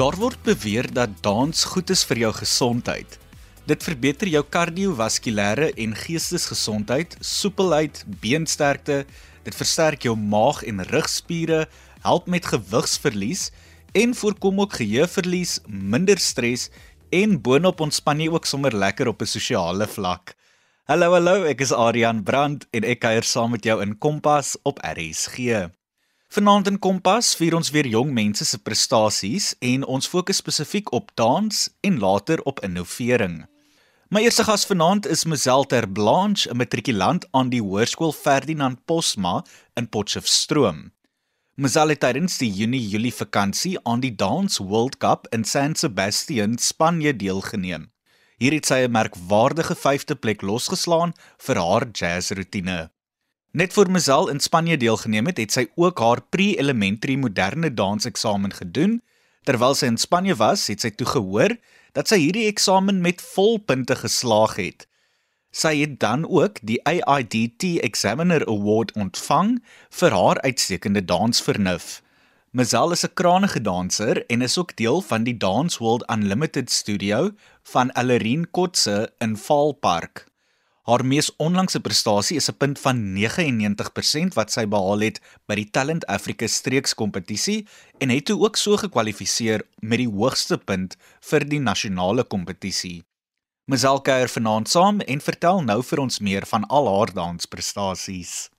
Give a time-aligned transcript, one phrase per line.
[0.00, 3.18] Daar word beweer dat dans goed is vir jou gesondheid.
[3.68, 9.02] Dit verbeter jou kardiovaskulêre en geestesgesondheid, soepelheid, beensterkte,
[9.44, 11.66] dit versterk jou maag en rugspiere,
[12.06, 13.50] help met gewigsverlies
[13.92, 16.70] en voorkom ook geheueverlies, minder stres
[17.12, 20.32] en boonop ontspan jy ook sommer lekker op 'n sosiale vlak.
[20.88, 24.80] Hallo hallo, ek is Adrian Brandt en ek kuier saam met jou in Kompas op
[24.80, 25.68] RSG.
[26.30, 31.08] Vanaand in Kompas vier ons weer jong mense se prestasies en ons fokus spesifiek op
[31.18, 33.40] dans en later op innovering.
[34.14, 39.42] My eerste gas vanaand is Mazel Ter Blanche, 'n matrikulant aan die Hoërskool Ferdinand Posma
[39.74, 40.92] in Potchefstroom.
[41.56, 47.16] Mazel het tydens die Junie-Julie vakansie aan die Dance World Cup in San Sebastian, Spanje
[47.16, 47.90] deelgeneem.
[48.38, 52.90] Hier het sy 'n merkwaardige 5de plek losgeslaan vir haar jazzroetine.
[53.52, 59.00] Net voor Mazel in Spanje deelgeneem het, het sy ook haar pre-elementary moderne danseksamen gedoen.
[59.42, 61.56] Terwyl sy in Spanje was, het sy toe gehoor
[61.98, 64.86] dat sy hierdie eksamen met volpunte geslaag het.
[65.50, 69.56] Sy het dan ook die AIDT Examiner Award ontvang
[69.98, 72.04] vir haar uitstekende dansvernuf.
[72.54, 77.30] Mazel is 'n krangige danser en is ook deel van die Dance World Unlimited studio
[77.62, 80.29] van Alerine Kotse in Vaalpark.
[80.90, 85.70] Haar mees onlangse prestasie is 'n punt van 99% wat sy behaal het by die
[85.70, 87.66] Talent Africa streekskompetisie
[88.00, 93.04] en het toe ook so gekwalifiseer met die hoogste punt vir die nasionale kompetisie.
[93.70, 98.50] Mazel kuier vanaand saam en vertel nou vir ons meer van al haar dansprestasies.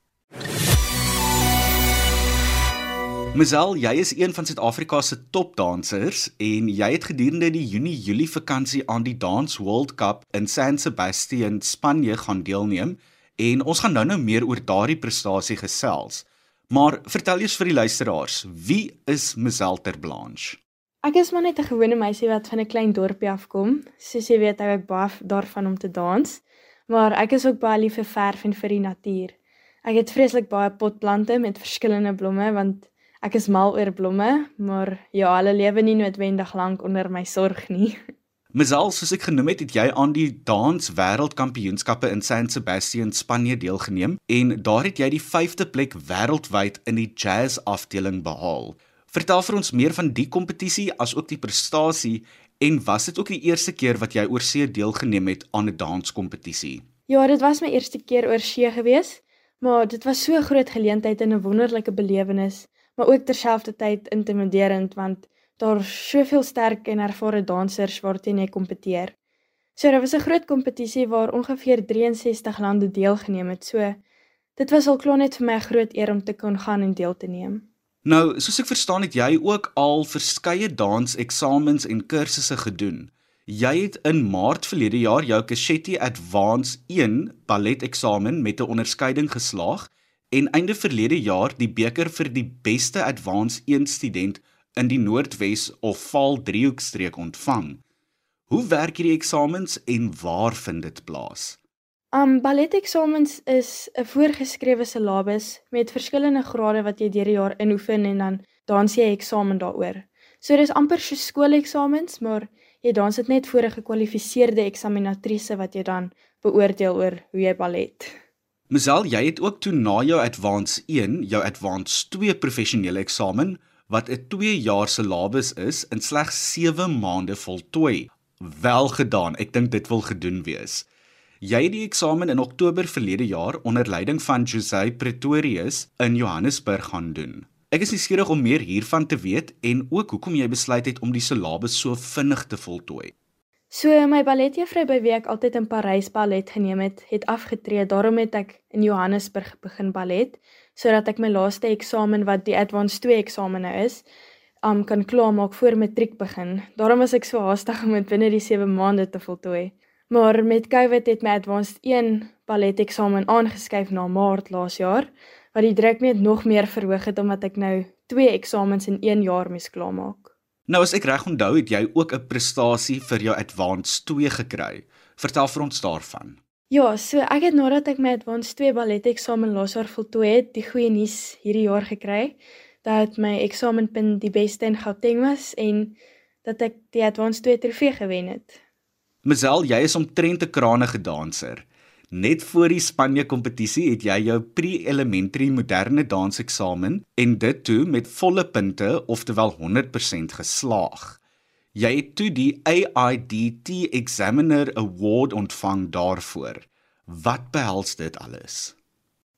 [3.31, 8.81] Mazel, jy is een van Suid-Afrika se topdansers en jy het gedurende die Junie-Julie vakansie
[8.91, 12.97] aan die Dance World Cup in San Sebastian, Spanje gaan deelneem
[13.39, 16.25] en ons gaan nou-nou meer oor daardie prestasie gesels.
[16.75, 20.59] Maar vertel eers vir die luisteraars, wie is Mazel Ter Blanche?
[21.07, 23.79] Ek is maar net 'n gewone meisie wat van 'n klein dorpie afkom.
[23.97, 26.41] Soos jy weet, hou ek baie daarvan om te dans,
[26.88, 29.29] maar ek is ook baie lief vir verf en vir die natuur.
[29.83, 32.91] Ek het vreeslik baie potplante met verskillende blomme want
[33.21, 37.67] Ek is mal oor blomme, maar ja, hulle lewe nie noodwendig lank onder my sorg
[37.69, 37.91] nie.
[38.57, 43.59] Mesal, soos ek genoem het, het jy aan die dans wêreldkampioenskappe in San Sebastian, Spanje
[43.61, 48.73] deelgeneem en daar het jy die 5de plek wêreldwyd in die jazz afdeling behaal.
[49.13, 52.23] Vertel vir ons meer van die kompetisie as ook die prestasie
[52.57, 55.77] en was dit ook die eerste keer wat jy oor see deelgeneem het aan 'n
[55.77, 56.81] danskompetisie?
[57.05, 59.21] Ja, dit was my eerste keer oor see gewees,
[59.59, 62.65] maar dit was so 'n groot geleentheid en 'n wonderlike belewenis
[63.01, 69.16] maar ook terselfdertyd intimiderend want daar's soveel sterk en ervare dansers waarteen jy kompeteer.
[69.73, 73.66] So daar was 'n groot kompetisie waar ongeveer 63 lande deelgeneem het.
[73.66, 73.95] So
[74.53, 76.94] dit was al klaar net vir my 'n groot eer om te kon gaan en
[76.94, 77.69] deel te neem.
[78.03, 83.12] Nou, soos ek verstaan het jy ook al verskeie danseksamens en kursusse gedoen.
[83.45, 89.31] Jy het in Maart verlede jaar jou Cassetti Advance 1 ballet eksamen met 'n onderskeiding
[89.31, 89.89] geslaag
[90.31, 94.40] en einde verlede jaar die beker vir die beste advanced 1 student
[94.80, 97.74] in die Noordwes of Vaal driehoekstreek ontvang.
[98.52, 101.58] Hoe werk hierdie eksamens en waar vind dit plaas?
[102.16, 107.56] Um ballet eksamens is 'n voorgeskrewe syllabus met verskillende grade wat jy deur die jaar
[107.59, 110.03] inoefen en dan dans jy eksamen daaroor.
[110.40, 112.48] So dis amper so skooleksamens, maar
[112.81, 116.12] jy dans dit net voor 'n gekwalifiseerde eksaminatrice wat jy dan
[116.42, 118.31] beoordeel oor hoe jy ballet.
[118.71, 123.57] Mazel, jy het ook toe na jou Advance 1, jou Advance 2 professionele eksamen
[123.91, 128.07] wat 'n 2 jaar syllabus is in slegs 7 maande voltooi.
[128.61, 129.35] Wel gedaan.
[129.35, 130.85] Ek dink dit wil gedoen wees.
[131.39, 136.85] Jy het die eksamen in Oktober verlede jaar onder leiding van Jose Pretorius in Johannesburg
[136.85, 137.45] gaan doen.
[137.69, 141.11] Ek is nuuskierig om meer hiervan te weet en ook hoekom jy besluit het om
[141.11, 143.11] die syllabus so vinnig te voltooi.
[143.71, 147.85] So my balletjuffrou by wie ek altyd in Parys ballet geneem het, het afgetree.
[147.88, 150.33] Daarom het ek in Johannesburg begin ballet
[150.75, 154.01] sodat ek my laaste eksamen wat die Advanced 2 eksamen nou is,
[154.68, 156.57] um kan klaarmaak voor matriek begin.
[156.75, 159.71] Daarom was ek so haastig om dit binne die 7 maande te voltooi.
[160.12, 162.17] Maar met COVID het my Advanced 1
[162.51, 165.07] ballet eksamen aangeskuif na Maart laas jaar,
[165.56, 167.77] wat die druk net nog meer verhoog het omdat ek nou
[168.12, 170.31] 2 eksamens in 1 jaar moes klaarmaak.
[170.68, 174.84] Nou as ek reg onthou, het jy ook 'n prestasie vir jou Advanced 2 gekry.
[175.16, 176.38] Vertel vir ons daarvan.
[176.69, 180.54] Ja, so ek het nadat ek my Advanced 2 ballet eksamen laas jaar voltooi het,
[180.54, 182.36] die goeie nuus hierdie jaar gekry
[182.84, 185.98] dat my eksamenpunt die beste in Gauteng was en
[186.48, 188.62] dat ek die Advanced 2 trofee gewen het.
[189.22, 191.66] Mazel, jy is omtrent 'n krangige danser.
[192.12, 198.10] Net voor die Spanje kompetisie het jy jou pre-elementary moderne danseksamen en dit toe met
[198.18, 201.06] volle punte, oftewel 100% geslaag.
[201.72, 206.60] Jy het toe die AIDT Examiner Award ontvang daarvoor.
[207.06, 208.75] Wat behels dit alles?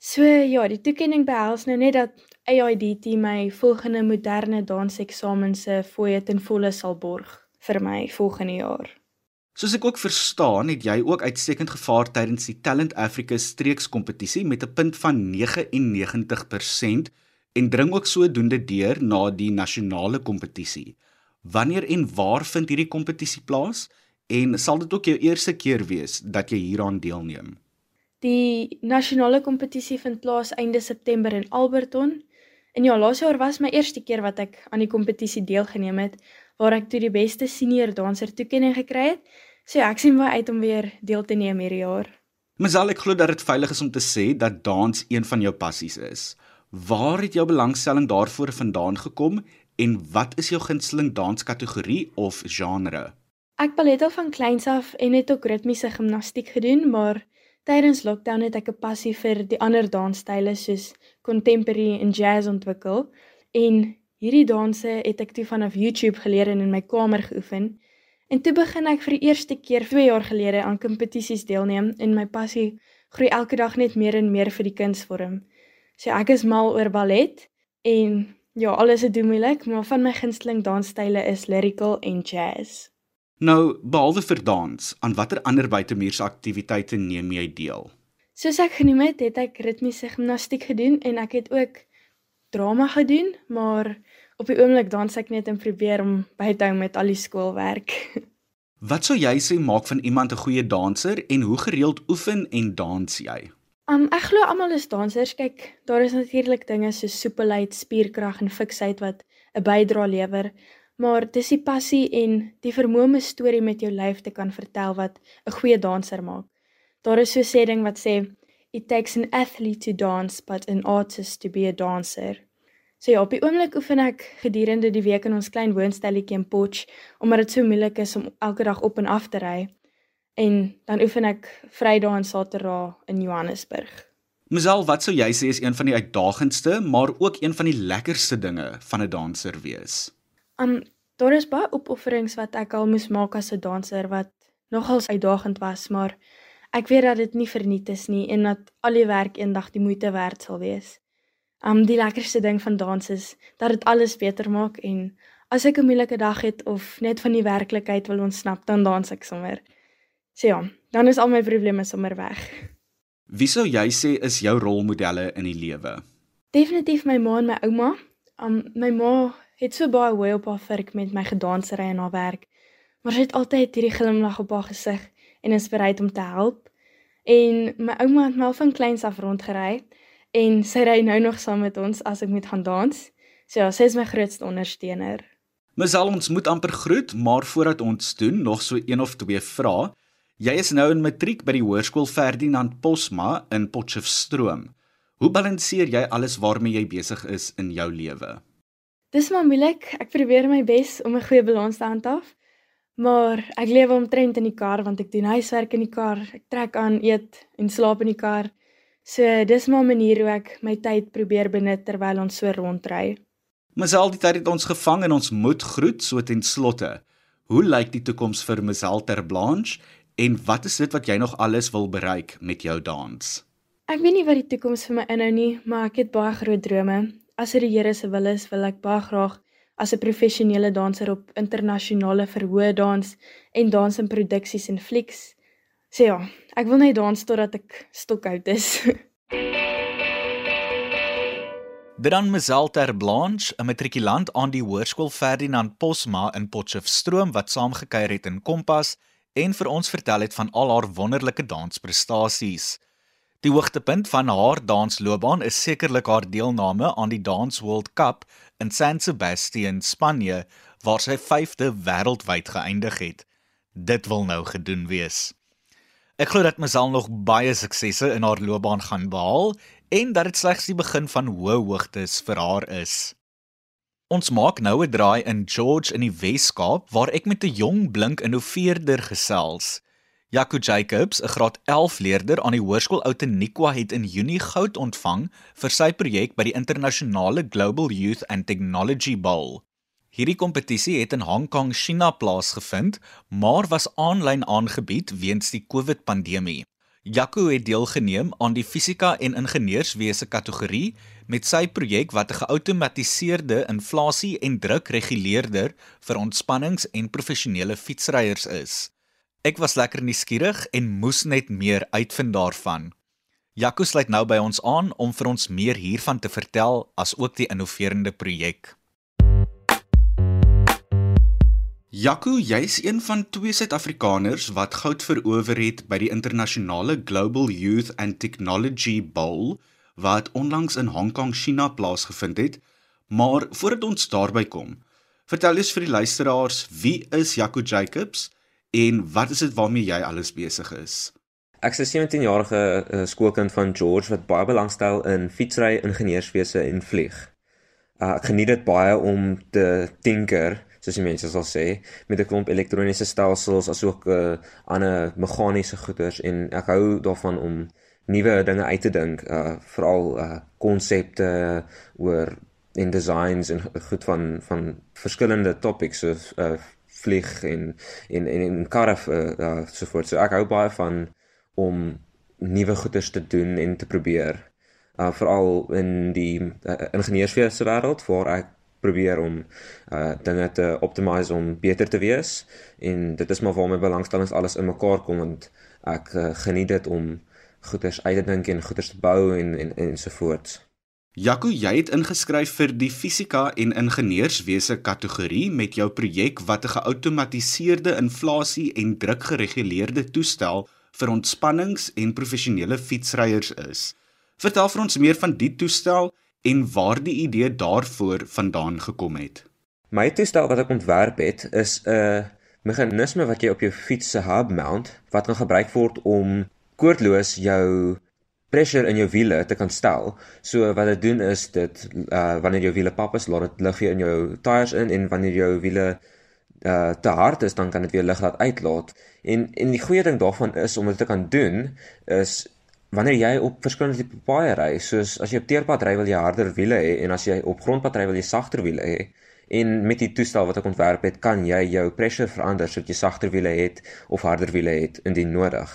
[0.01, 6.25] So ja, die toekenning behels nou net dat AIDT my volgende moderne danseksamen se fooie
[6.25, 7.37] ten volle sal borg
[7.69, 9.02] vir my volgende jaar.
[9.53, 14.63] Soos ek ook verstaan, het jy ook uitstekend gevaar tydens die Talent Africa streekskompetisie met
[14.65, 17.11] 'n punt van 99%
[17.53, 20.95] en dring ook sodoende deur na die nasionale kompetisie.
[21.41, 23.89] Wanneer en waar vind hierdie kompetisie plaas
[24.27, 27.57] en sal dit ook jou eerste keer wees dat jy hieraan deelneem?
[28.19, 32.23] Die nasionale kompetisie vind plaas einde September in Alberton.
[32.73, 36.15] En ja, laas jaar was my eerste keer wat ek aan die kompetisie deelgeneem het
[36.57, 39.23] waar ek toe die beste senior danser toekenning gekry het.
[39.65, 42.09] So ek sien baie uit om weer deel te neem hierdie jaar.
[42.59, 45.53] Masal, ek glo dat dit veilig is om te sê dat dans een van jou
[45.57, 46.35] passies is.
[46.69, 49.41] Waar het jou belangstelling daarvoor vandaan gekom
[49.81, 53.13] en wat is jou gunsteling danskategorie of genre?
[53.61, 57.23] Ek ballet al van kleins af en het ook ritmiese gimnastiek gedoen, maar
[57.63, 63.09] tydens lockdown het ek 'n passie vir die ander dansstyle soos contemporary en jazz ontwikkel
[63.51, 67.65] en Hierdie danse het ek toe vanaf YouTube geleer en in my kamer geoefen.
[68.31, 72.15] En toe begin ek vir die eerste keer 2 jaar gelede aan kompetisies deelneem en
[72.15, 72.77] my passie
[73.11, 75.41] groei elke dag net meer en meer vir die kunsvorm.
[75.99, 77.49] So ek is mal oor ballet
[77.83, 78.23] en
[78.55, 82.87] ja, alles is doen moeilik, maar van my gunsteling dansstyle is lyrical en jazz.
[83.43, 87.89] Nou, behalwe vir dans, aan watter ander buitemuurse aktiwiteite neem jy deel?
[88.39, 91.83] Soos ek genoem het, het ek ritmiese gimnastiek gedoen en ek het ook
[92.53, 93.89] drama gedoen, maar
[94.37, 97.19] op die oomblik dans ek net en probeer om by te hou met al die
[97.19, 97.95] skoolwerk.
[98.91, 102.75] Wat sou jy sê maak van iemand 'n goeie danser en hoe gereeld oefen en
[102.75, 103.51] dans jy?
[103.91, 105.35] Um ek glo almal is dansers.
[105.35, 109.23] Kyk, daar is natuurlik dinge soos soepelheid, spierkrag en fiksheid wat
[109.55, 110.51] 'n bydrae lewer,
[110.97, 114.51] maar dis die passie en die vermoë om 'n storie met jou lyf te kan
[114.51, 116.45] vertel wat 'n goeie danser maak.
[117.03, 118.27] Daar is so 'n sê ding wat sê
[118.73, 122.39] It takes an athlete to dance but an artist to be a dancer.
[122.97, 126.45] So ja, op die oomblik oefen ek gedurende die week in ons klein woonstelletjie in
[126.49, 126.87] Potch
[127.21, 129.67] omdat dit so moeilik is om elke dag op en af te ry.
[130.41, 133.91] En dan oefen ek Vrydag en Saterdag in Johannesburg.
[134.49, 137.77] Misal, wat sou jy sê is een van die uitdagendste, maar ook een van die
[137.77, 140.09] lekkerste dinge van 'n danser wees?
[140.57, 140.81] Um
[141.21, 144.31] daar is baie opofferings wat ek al moes maak as 'n danser wat
[144.69, 146.17] nogals uitdagend was, maar
[146.73, 149.81] Ek weet dat dit nie verniet is nie en dat al die werk eendag die
[149.81, 150.97] moeite werd sal wees.
[151.61, 155.13] Um die lekkerste ding van dans is dat dit alles beter maak en
[155.53, 159.11] as ek 'n moeilike dag het of net van die werklikheid wil ontsnap, dan dans
[159.11, 159.61] ek sommer.
[160.33, 162.39] So ja, dan is al my probleme sommer weg.
[163.27, 166.01] Wie sou jy sê is jou rolmodelle in die lewe?
[166.49, 167.95] Definitief my ma en my ouma.
[168.37, 172.11] Um my ma het so baie hoe op haar vurk met my gedansery en haar
[172.11, 172.47] werk.
[173.01, 175.12] Maar sy het altyd hierdie glimlag op haar gesig
[175.43, 176.69] en is bereid om te help.
[177.23, 179.83] En my ouma het my al van kleins af rondgery
[180.31, 183.03] en sy ry nou nog saam met ons as ek moet gaan dans.
[183.47, 185.21] So ja, sy is my grootste ondersteuner.
[185.77, 189.91] Mesal ons moet amper groet, maar voordat ons doen, nog so een of twee vrae.
[190.37, 194.67] Jy is nou in matriek by die Hoërskool Ferdinand Posma in Potchefstroom.
[195.21, 198.35] Hoe balanseer jy alles waarmee jy besig is in jou lewe?
[199.13, 199.85] Dis maar moeilik.
[200.01, 202.33] Ek probeer my bes om 'n goeie balans te handhaaf.
[202.95, 206.19] Maar ek lewe omtrent in die kar want ek doen huiswerk in die kar.
[206.33, 208.51] Ek trek aan, eet en slaap in die kar.
[209.03, 213.17] So dis maar 'n manier hoe ek my tyd probeer benut terwyl ons so rondry.
[213.75, 217.01] Misal die tyd het ons gevang en ons moet groet so ten slotte.
[217.49, 219.79] Hoe lyk die toekoms vir Misal ter Blanche
[220.15, 223.43] en wat is dit wat jy nog alles wil bereik met jou dans?
[223.89, 226.61] Ek weet nie wat die toekoms vir my inhou nie, maar ek het baie groot
[226.61, 227.13] drome.
[227.35, 229.39] As dit die Here se wil is, wil ek baie graag
[229.75, 233.15] as 'n professionele danser op internasionale verhoë dans
[233.51, 235.35] en dans in produksies en flieks.
[235.89, 236.19] So ja,
[236.55, 238.81] ek wil net dans totdat ek stokoud is.
[242.03, 248.25] Dan Meselter Blanche, 'n matrikulant aan die Hoërskool Ferdinand Posma in Potchefstroom wat saamgekyer het
[248.25, 248.97] in Kompas
[249.33, 252.79] en vir ons vertel het van al haar wonderlike dansprestasies.
[253.39, 258.25] Die hoogtepunt van haar dansloopbaan is sekerlik haar deelname aan die Dance World Cup
[258.63, 260.45] in San Sebastian, Spanje,
[260.87, 263.25] waar sy 5de wêreldwyd geëindig het.
[263.75, 265.33] Dit wil nou gedoen wees.
[266.15, 269.51] Ek glo dat Masal nog baie suksesse in haar loopbaan gaan behaal
[269.91, 272.95] en dat dit slegs die begin van hoë hoogtes vir haar is.
[274.13, 277.91] Ons maak nou 'n draai in George in die Wes-Kaap waar ek met 'n jong
[277.91, 279.81] blink innoveerder gesels.
[280.33, 285.27] Jaco Jacobs, 'n graad 11 leerder aan die Hoërskool Outeniqua het in Junie goud ontvang
[285.61, 289.61] vir sy projek by die internasionale Global Youth and Technology Bowl.
[290.09, 292.97] Hierdie kompetisie het in Hong Kong, China plaasgevind,
[293.29, 296.65] maar was aanlyn aangebied weens die COVID-pandemie.
[297.03, 300.95] Jaco het deelgeneem aan die fisika en ingenieurswese kategorie
[301.27, 308.92] met sy projek wat 'n geoutomatiseerde inflasie en drukreguleerder vir ontspannings- en professionele fietsryers is.
[309.43, 312.83] Ek was lekker nuuskierig en moes net meer uitvind daarvan.
[313.59, 317.33] Jaco sluit nou by ons aan om vir ons meer hiervan te vertel as ook
[317.35, 318.69] die innoverende projek.
[321.91, 327.91] Jaco, jy's een van twee Suid-Afrikaners wat goud verower het by die internasionale Global Youth
[327.99, 329.57] and Technology Bowl
[329.99, 332.55] wat onlangs in Hong Kong, China plaasgevind het.
[333.11, 334.77] Maar voordat ons daarby kom,
[335.27, 338.29] vertel eens vir die luisteraars, wie is Jaco Jacobs
[338.73, 341.13] en wat is dit waarmee jy alles besig is?
[341.63, 342.61] Ek is 'n 17-jarige
[342.91, 347.15] uh, skoolkind van George wat baie belangstel in fietsry, ingenieurswese en vlieg.
[348.01, 352.27] Uh, ek geniet dit baie om te tinker soos die mense sal sê, met 'n
[352.27, 357.67] klomp elektroniese stelsels asook 'n uh, ander meganiese goeders en ek hou daarvan om
[358.05, 361.63] nuwe dinge uit te dink, uh veral uh konsepte
[361.95, 362.35] oor
[362.75, 366.57] en designs en goed van van verskillende topics soos uh
[367.03, 367.69] vlieg en
[368.09, 370.09] en en, en karre uh, uh so voort.
[370.09, 371.05] So ek hou baie van
[371.59, 371.85] om
[372.43, 374.41] nuwe goeders te doen en te probeer.
[374.99, 378.51] Uh veral in die uh, ingenieurswese wêreld waar ek
[378.83, 379.43] probeer om
[379.91, 382.43] uh dinge te optimize om beter te wees
[382.79, 385.49] en dit is maar waar my belangstellings alles in mekaar kom want
[385.87, 387.15] ek uh, geniet dit om
[387.71, 390.59] goeders uit te dink en goeders te bou en en ensovoorts.
[391.13, 396.73] Jaco, jy het ingeskryf vir die fisika en ingenieurswese kategorie met jou projek wat 'n
[396.73, 403.93] geoutomatiseerde inflasie en drukgereguleerde toestel vir ontspannings en professionele fietsryers is.
[404.37, 409.43] Vertel vir ons meer van die toestel en waar die idee daarvoor vandaan gekom het.
[409.89, 412.25] My toestel wat ek ontwerp het is 'n
[412.63, 417.35] meganisme wat jy op jou fiets se hub mount wat kan gebruik word om koordloos
[417.35, 417.97] jou
[418.53, 420.13] pressure in jou wiele te kan stel.
[420.45, 423.79] So wat dit doen is dit uh wanneer jou wiele pap is, laat dit lug
[423.81, 425.87] weer in jou tyres in en wanneer jou wiele
[426.63, 428.93] uh te hard is, dan kan dit weer lug laat uitlaat.
[429.23, 431.65] En en die goeie ding daarvan is om dit te kan doen
[432.05, 432.41] is
[432.93, 436.19] wanneer jy op verskillende tipe paaie ry, soos as jy op teerpad ry wil jy
[436.19, 439.07] harder wiele hê en as jy op grondpad ry wil jy sagter wiele hê.
[439.53, 442.97] En met die toestel wat ek ontwerp het, kan jy jou pressure verander sodat jy
[442.97, 445.73] sagter wiele het of harder wiele het indien nodig.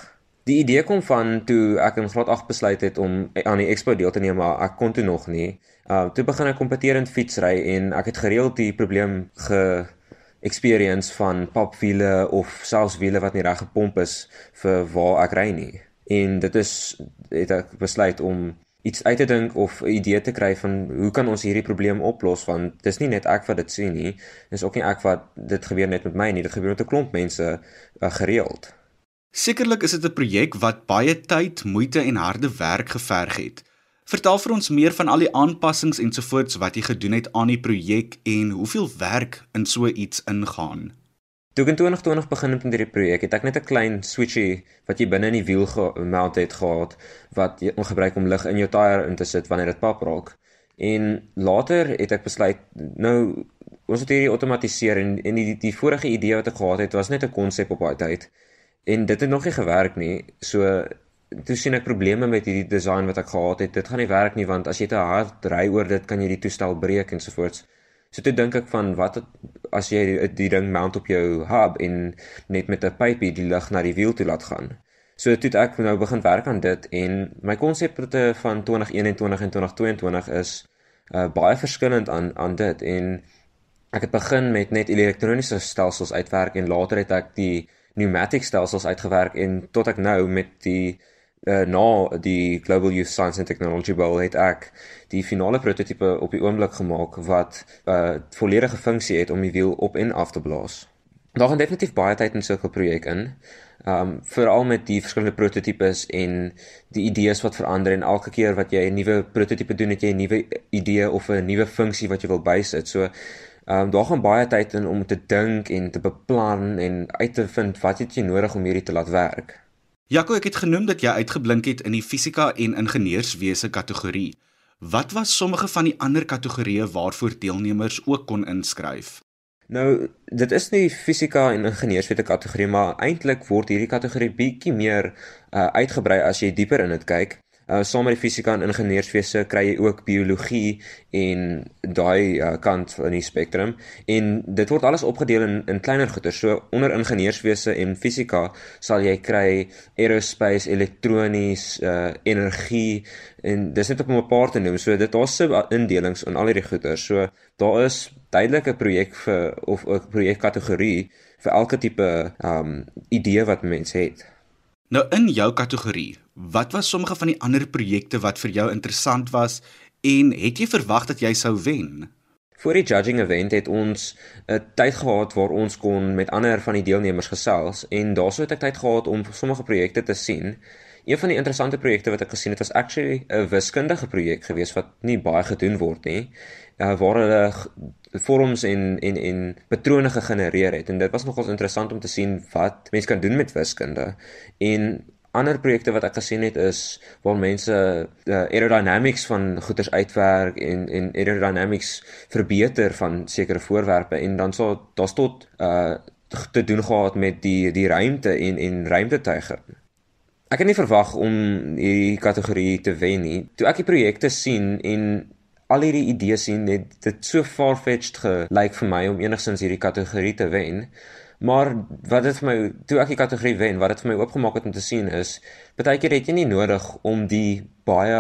[0.49, 3.95] Die idee kom van toe ek in graad 8 besluit het om aan die expo
[3.95, 5.59] deel te neem, maar ek kon toe nog nie.
[5.87, 9.62] Uh toe begin ek kompeterend fietsry en ek het gereeld die probleem ge
[10.40, 14.28] experience van papwiele of selfs wiele wat nie reg gepomp is
[14.62, 15.81] vir waar ek ry nie
[16.14, 16.73] en dit is
[17.31, 18.52] het ek besluit om
[18.87, 22.00] iets uit te dink of 'n idee te kry van hoe kan ons hierdie probleem
[22.00, 24.17] oplos want dis nie net ek wat dit sien nie
[24.50, 26.87] dis ook nie ek wat dit gebeur net met my nie dit gebeur met 'n
[26.87, 27.61] klomp mense
[28.00, 28.77] uh, gereeld
[29.30, 33.62] Sekerlik is dit 'n projek wat baie tyd, moeite en harde werk geverg het.
[34.04, 37.61] Vertel vir ons meer van al die aanpassings ensovoorts wat jy gedoen het aan die
[37.61, 40.92] projek en hoeveel werk in so iets ingaan.
[41.52, 44.64] Toe ek in 2020 begin het met hierdie projek, het ek net 'n klein switchie
[44.87, 46.97] wat jy binne in die wiel gemount het gehad
[47.35, 50.38] wat jy gebruik om lug in jou tyre in te sit wanneer dit pap raak.
[50.76, 52.58] En later het ek besluit
[52.97, 53.44] nou
[53.87, 57.08] ons het hierdie outomatiseer en en die die vorige idee wat ek gehad het was
[57.08, 58.30] net 'n konsep op daai tyd.
[58.88, 60.14] En dit het nog nie gewerk nie.
[60.40, 60.64] So
[61.45, 63.75] toe sien ek probleme met hierdie design wat ek gehad het.
[63.76, 66.30] Dit gaan nie werk nie want as jy te hard ry oor dit kan jy
[66.33, 67.66] die toestel breek ensovoorts.
[68.09, 69.21] So toe dink ek van wat
[69.76, 71.99] as jy die, die ding mount op jou hub en
[72.49, 74.78] net met 'n pypie die lug na die wiel toe laat gaan.
[75.16, 80.28] So toe ek nou begin werk aan dit en my konsepte van 2021 en 2022
[80.28, 80.64] is
[81.14, 83.23] uh, baie verskillend aan aan dit en
[83.90, 87.68] ek het begin met net elektroniese stelsels uitwerk en later het ek die
[87.99, 90.99] pneumatic stelsels uitgewerk en tot ek nou met die
[91.47, 94.71] uh, na die Global Youth Science and Technology Bowl het ek
[95.12, 99.55] die finale prototipe op die oomblik gemaak wat 'n uh, volledige funksie het om die
[99.55, 100.87] wiel op en af te blaas.
[101.33, 103.35] Daar gaan definitief baie tyd in sulke projek in.
[103.87, 106.52] Um veral met die verskillende prototipes en
[106.88, 110.11] die idees wat verander en elke keer wat jy 'n nuwe prototipe doen, het jy
[110.12, 112.88] 'n nuwe idee of 'n nuwe funksie wat jy wil bysit.
[112.88, 113.09] So
[113.68, 117.48] um daar gaan baie tyd in om te dink en te beplan en uit te
[117.48, 119.58] vind wat het jy nodig om hierdie te laat werk.
[120.08, 124.38] Jaco, ek het genoem dat jy uitgeblink het in die fisika en ingenieurswese kategorie.
[124.78, 129.18] Wat was sommige van die ander kategorieë waarvoor deelnemers ook kon inskryf?
[129.68, 135.10] Nou, dit is nie fisika en ingenieurswese kategorie, maar eintlik word hierdie kategorie bietjie meer
[135.12, 137.37] uh, uitgebrei as jy dieper in dit kyk.
[137.68, 140.80] Uh saam met die fisika en ingenieurswese kry jy ook biologie
[141.12, 141.42] en
[141.82, 143.75] daai uh, kant van die spektrum
[144.08, 146.32] en dit word alles opgedeel in in kleiner goeder.
[146.32, 148.48] So onder ingenieurswese en fisika
[148.80, 153.04] sal jy kry aerospace, elektronies, uh energie
[153.44, 154.78] en dis net op 'n paar te noem.
[154.78, 156.98] So dit daar's se indelings in al hierdie goeder.
[156.98, 163.62] So daar is duidelike projek vir of 'n projekkategorie vir elke tipe um idee wat
[163.62, 164.25] mens het.
[164.88, 169.30] Nou in jou kategorie, wat was sommige van die ander projekte wat vir jou interessant
[169.35, 169.59] was
[170.07, 172.07] en het jy verwag dat jy sou wen?
[172.59, 174.16] Voor die judging event het ons
[174.47, 178.52] 'n tyd gehad waar ons kon met ander van die deelnemers gesels en daaroor het
[178.52, 180.59] ek tyd gehad om sommige projekte te sien.
[181.04, 184.75] Een van die interessante projekte wat ek gesien het was actually 'n wiskundige projek geweest
[184.75, 186.30] wat nie baie gedoen word nie.
[186.78, 187.52] Uh, waar hulle
[188.12, 192.45] vorms en en en patrone gegenereer het en dit was nogals interessant om te sien
[192.52, 194.14] wat mense kan doen met wiskunde.
[194.59, 195.04] En
[195.37, 200.87] ander projekte wat ek gesien het is waar mense uh, aerodynamics van goederes uitwerk en
[200.88, 201.90] en aerodynamics
[202.32, 205.99] verbeter van sekere voorwerpe en dan sou daar's tot uh
[206.52, 209.56] te doen gehad met die die ruimte en en ruimtetuie.
[210.49, 211.35] Ek het nie verwag om
[211.76, 213.38] hierdie kategorie te wen nie.
[213.56, 215.06] Toe ek die projekte sien en
[215.68, 220.35] al hierdie idees sien net dit so far-fetched gelyk vir my om enigsins hierdie kategorie
[220.37, 220.87] te wen.
[221.38, 221.71] Maar
[222.11, 222.57] wat dit vir my
[222.90, 225.37] toe ek die kategorie wen, wat dit vir my oopgemaak het om te sien is,
[225.78, 228.18] baie keer het jy nie nodig om die baie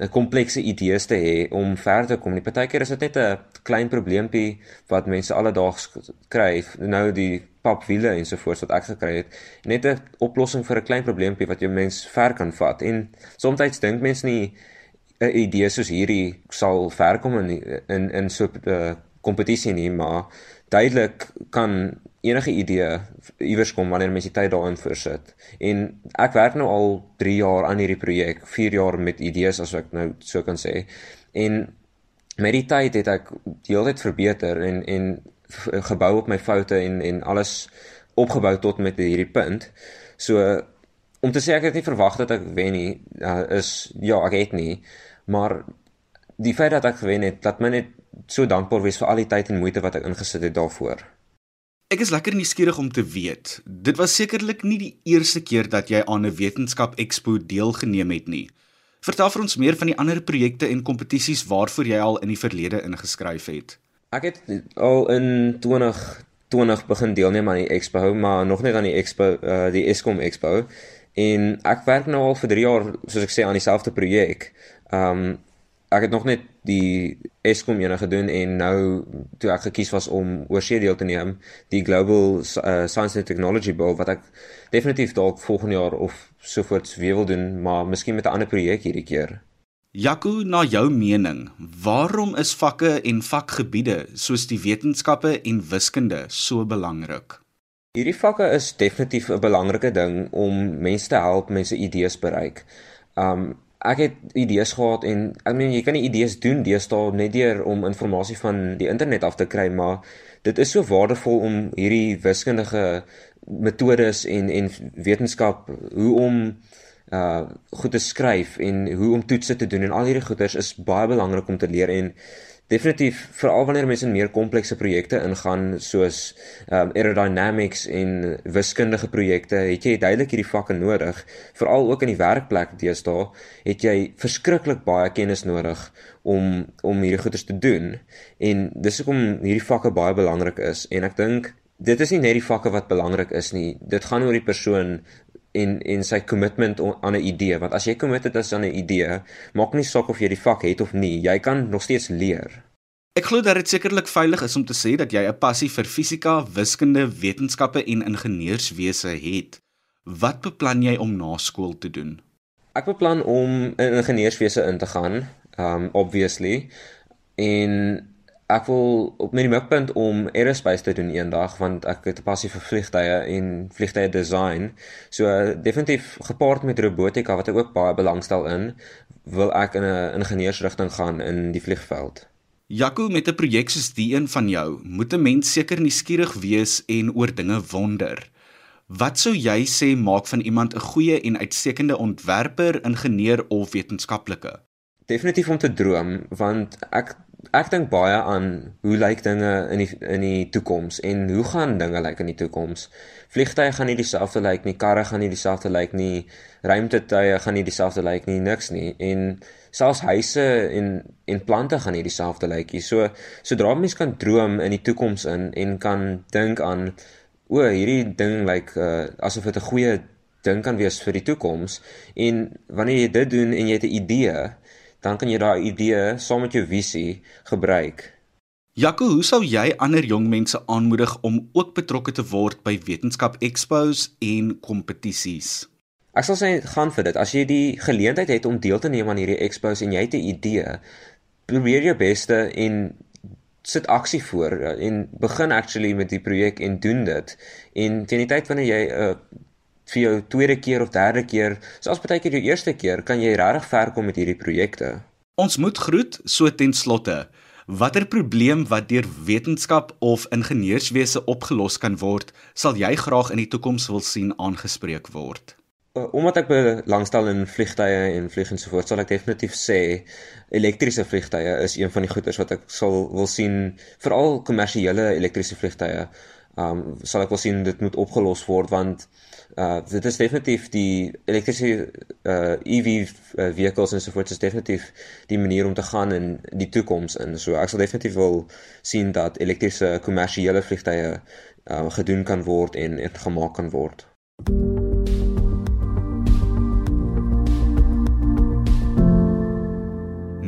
[0.00, 2.44] eh, komplekse idees te hê om verder te kom nie.
[2.44, 5.90] Partykeer is dit net 'n klein probleempie wat mense alledaags
[6.28, 9.26] kry, nou die papwiele en so voort wat ek gekry het.
[9.66, 12.82] Net 'n oplossing vir 'n klein probleempie wat jy mens ver kan vat.
[12.82, 14.54] En soms dink mense nie
[15.20, 19.90] 'n idee soos hierdie sal ver kom in in in so 'n uh, kompetisie nie,
[19.90, 20.24] maar
[20.68, 22.98] duidelik kan enige idee
[23.38, 25.34] iewers kom wanneer mens die tyd daarin versit.
[25.58, 25.86] En
[26.20, 29.92] ek werk nou al 3 jaar aan hierdie projek, 4 jaar met idees as ek
[29.96, 30.84] nou so kan sê.
[31.32, 31.62] En
[32.40, 33.32] met die tyd het ek
[33.68, 35.12] heeltyd verbeter en en
[35.90, 37.68] gebou op my foute en en alles
[38.14, 39.70] opgebou tot met hierdie punt.
[40.16, 40.60] So
[41.20, 44.36] om te sê ek het nie verwag dat ek wen nie, uh, is ja, ek
[44.36, 44.80] het nie
[45.30, 45.64] maar
[46.36, 47.90] die feit dat ek gewen het, laat my net
[48.30, 51.04] so dankbaar wees vir al die tyd en moeite wat ek ingesit het daarvoor.
[51.90, 53.56] Ek is lekker nuuskierig om te weet.
[53.66, 58.28] Dit was sekerlik nie die eerste keer dat jy aan 'n wetenskap expo deelgeneem het
[58.28, 58.46] nie.
[59.02, 62.38] Vertel vir ons meer van die ander projekte en kompetisies waarvoor jy al in die
[62.38, 63.78] verlede ingeskryf het.
[64.12, 64.42] Ek het
[64.76, 69.72] al in 2020 begin deelneem aan die expo, maar nog net aan die expo, uh,
[69.72, 70.66] die Eskom expo.
[71.14, 74.52] En ek werk nou al vir 3 jaar, soos ek sê, aan dieselfde projek.
[74.92, 75.38] Um,
[75.90, 78.76] ek het nog net die Eskom ene gedoen en nou
[79.42, 81.34] toe ek gekies was om oorsee deel te neem,
[81.74, 84.24] die Global uh, Science and Technology Bowl wat ek
[84.70, 88.86] definitief dalk volgende jaar of sovoorts weer wil doen, maar miskien met 'n ander projek
[88.86, 89.40] hierdie keer.
[89.90, 96.64] Jaco, na jou mening, waarom is vakke en vakgebiede soos die wetenskappe en wiskunde so
[96.64, 97.40] belangrik?
[97.98, 102.64] Hierdie vakke is definitief 'n belangrike ding om mense te help mense idees bereik.
[103.16, 107.32] Um ek het idees gehad en ek meen jy kan nie idees doen deesdae net
[107.32, 110.04] deur om inligting van die internet af te kry maar
[110.44, 112.84] dit is so waardevol om hierdie wiskundige
[113.46, 116.42] metodes en en wetenskap hoe om
[117.10, 120.74] uh goed te skryf en hoe om toetse te doen en al hierdie goeters is
[120.74, 122.12] baie belangrik om te leer en
[122.70, 126.20] Definitief veral wanneer mense in meer komplekse projekte ingaan soos
[126.70, 128.12] um aerodynamics en
[128.56, 131.18] wiskundige projekte, het jy duidelik hierdie vakke nodig.
[131.58, 133.26] Veral ook in die werkplek deesdae
[133.64, 135.82] het jy verskriklik baie kennis nodig
[136.22, 137.96] om om hierdie goeders te doen.
[138.38, 142.36] En dis hoekom hierdie vakke baie belangrik is en ek dink dit is nie net
[142.36, 143.78] die vakke wat belangrik is nie.
[143.80, 145.00] Dit gaan oor die persoon
[145.52, 149.20] en en sy commitment aan 'n idee want as jy committed is aan 'n idee
[149.54, 152.70] maak nie saak of jy die vak het of nie jy kan nog steeds leer
[153.18, 155.84] Ek glo dat dit sekerlik veilig is om te sê dat jy 'n passie vir
[155.84, 159.60] fisika, wiskunde, wetenskappe en ingenieurswese het.
[160.04, 162.20] Wat beplan jy om na skool te doen?
[162.72, 166.70] Ek beplan om in ingenieurswese in te gaan, um obviously.
[167.34, 167.70] En
[168.50, 172.50] ek wil op my mikpunt om aerospace te doen eendag want ek het 'n passie
[172.50, 174.72] vir vliegtye en vliegtye design.
[175.10, 175.24] So
[175.62, 178.74] definitief gepaard met robotika wat ek ook baie belangstel in,
[179.24, 182.26] wil ek in 'n ingenieursrigting gaan in die vliegveld.
[182.66, 186.82] Jaco met 'n projek soos die een van jou, moet 'n mens seker nuuskierig wees
[186.86, 188.30] en oor dinge wonder.
[188.86, 194.60] Wat sou jy sê maak van iemand 'n goeie en uitstekende ontwerper, ingenieur of wetenskaplike?
[195.06, 197.16] Definitief om te droom want ek
[197.56, 198.46] ek dink baie aan
[198.84, 202.36] hoe lyk dinge in die in die toekoms en hoe gaan dinge lyk in die
[202.38, 202.88] toekoms.
[203.32, 206.26] Vliegtye gaan nie dieselfde lyk nie, karre gaan nie dieselfde lyk nie,
[206.66, 208.92] ruimtetuie gaan nie dieselfde lyk nie, niks nie.
[208.98, 210.92] En selfs huise en
[211.30, 212.84] en plante gaan nie dieselfde lyk nie.
[212.84, 213.08] So
[213.42, 216.90] sodra mens kan droom in die toekoms in en kan dink aan
[217.50, 220.00] o, hierdie ding lyk uh, asof dit 'n goeie
[220.46, 221.80] ding kan wees vir die toekoms
[222.16, 224.36] en wanneer jy dit doen en jy het 'n idee
[225.00, 228.20] dan kan jy daai idee saam met jou visie gebruik.
[228.78, 233.36] Jaco, hoe sou jy ander jong mense aanmoedig om ook betrokke te word by wetenskap
[233.44, 235.66] expos en kompetisies?
[236.14, 237.18] Ek sal sê gaan vir dit.
[237.18, 240.14] As jy die geleentheid het om deel te neem aan hierdie expos en jy het
[240.14, 240.78] 'n idee,
[241.46, 242.94] probeer jou beste en
[243.62, 247.36] sit aksie voor en begin actually met die projek en doen dit.
[247.74, 249.14] En teen die tyd wanneer jy 'n uh,
[249.92, 253.34] vir jou tweede keer of derde keer, selfs baie keer jou eerste keer, kan jy
[253.38, 254.98] regtig ver kom met hierdie projekte.
[255.40, 257.24] Ons moet groet so ten slotte.
[257.70, 263.50] Watter probleem wat deur wetenskap of ingenieurswese opgelos kan word, sal jy graag in die
[263.52, 265.54] toekoms wil sien aangespreek word?
[265.94, 269.78] Uh, omdat ek belangstel in vliegtye en vlieg en so voort, sal ek definitief sê
[270.54, 273.56] elektriese vliegtye is een van die goeders wat ek sal wil sien,
[274.02, 276.04] veral kommersiële elektriese vliegtye.
[276.58, 279.06] Um sal ek wil sien dit moet opgelos word want
[279.56, 281.90] uh dit is definitief die elektriese
[282.22, 284.92] uh EV uh, vehicles en so voort is definitief
[285.26, 287.38] die manier om te gaan in die toekoms in.
[287.38, 288.44] So ek sal definitief wil
[288.82, 291.20] sien dat elektriese kommersiële vliegtye
[291.70, 294.06] uh gedoen kan word en en gemaak kan word.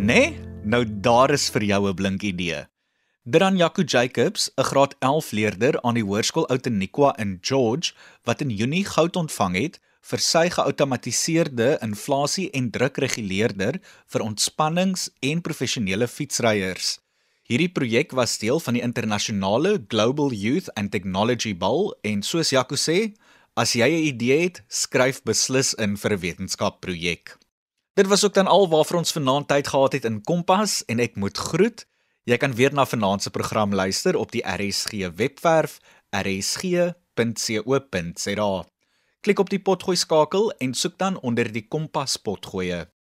[0.02, 2.71] Nee, nou daar is vir jou 'n blink idee.
[3.24, 7.92] Dran Jaco Jacobs, 'n graad 11 leerder aan die Hoërskool Outeniqua in George,
[8.24, 15.40] wat in Junie goud ontvang het vir sy geoutomatiseerde inflasie- en drukreguleerder vir ontspannings- en
[15.40, 16.98] professionele fietsryers.
[17.42, 22.74] Hierdie projek was deel van die internasionale Global Youth and Technology Ball en soos Jaco
[22.74, 23.14] sê,
[23.54, 27.38] as jy 'n idee het, skryf beslis in vir 'n wetenskapprojek.
[27.94, 31.16] Dit was ook dan al waarvoor ons vanaand tyd gehad het in Kompas en ek
[31.16, 31.86] moet groet.
[32.22, 35.80] Jy kan weer na vanaand se program luister op die RSG webwerf
[36.14, 36.94] rsg.co.za.
[39.22, 42.92] Klik op die potgooi skakel en soek dan onder die Kompas potgoeie.